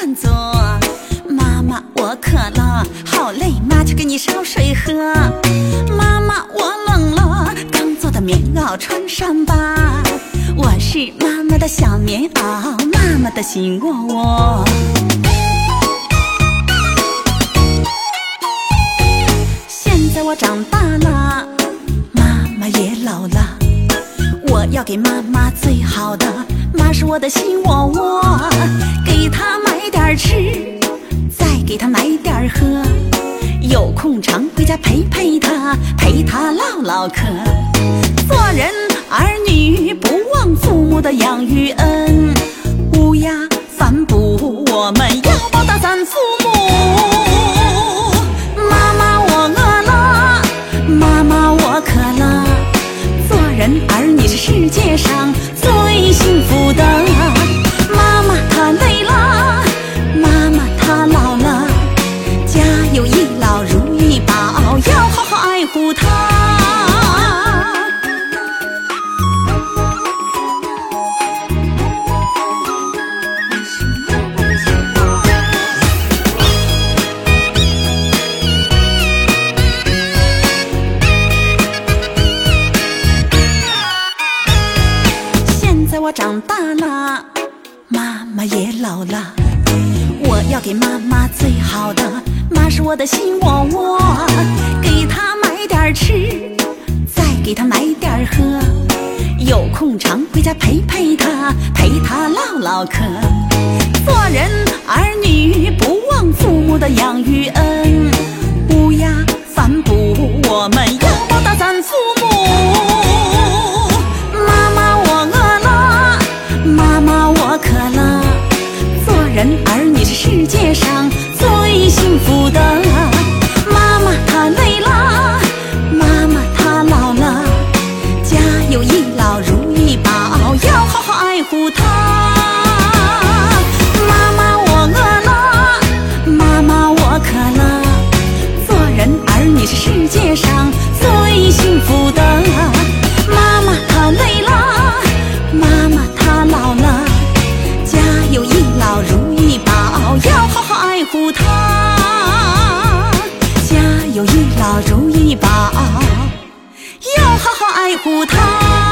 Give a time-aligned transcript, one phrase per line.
[0.00, 0.30] 饭做。
[1.28, 4.94] 妈妈，我渴了，好嘞，妈去给你烧水喝。
[5.94, 10.02] 妈妈，我冷了，刚做的棉袄穿上吧。
[10.56, 12.42] 我是妈妈的小棉袄，
[12.90, 14.64] 妈妈的心窝窝。
[19.68, 21.46] 现在我长大了，
[22.12, 22.24] 妈
[22.58, 23.58] 妈也老了。
[24.48, 26.26] 我要给妈妈最好的，
[26.72, 28.48] 妈是我的心窝窝，
[29.04, 29.69] 给她妈。
[34.76, 37.22] 陪陪她，陪她唠唠嗑。
[38.28, 38.68] 做人
[39.08, 42.34] 儿女不忘父母的养育恩，
[42.94, 43.32] 乌鸦
[43.76, 46.50] 反哺，我们要报答咱父母。
[48.56, 50.42] 妈妈我饿了，
[50.88, 52.44] 妈妈我渴了。
[53.28, 55.32] 做人儿女是世界上
[65.60, 66.08] 爱护她。
[85.60, 87.22] 现在我长大了，
[87.88, 89.34] 妈妈也老了，
[90.24, 92.10] 我要给妈妈最好的。
[92.50, 94.00] 妈是我的心窝窝，
[100.40, 103.04] 回家陪陪她，陪她唠唠嗑。
[104.06, 104.48] 做人
[104.86, 108.10] 儿女不忘父母的养育恩，
[108.70, 109.10] 乌鸦
[109.54, 109.92] 反哺，
[110.48, 112.26] 我们要报答咱父母。
[114.32, 116.18] 妈妈我饿了，
[116.64, 118.24] 妈妈我渴了。
[119.04, 120.99] 做人儿女是世界上
[151.10, 151.96] 护她。
[153.68, 153.76] 家
[154.14, 155.48] 有一老如一宝，
[157.16, 158.89] 要好好爱护她。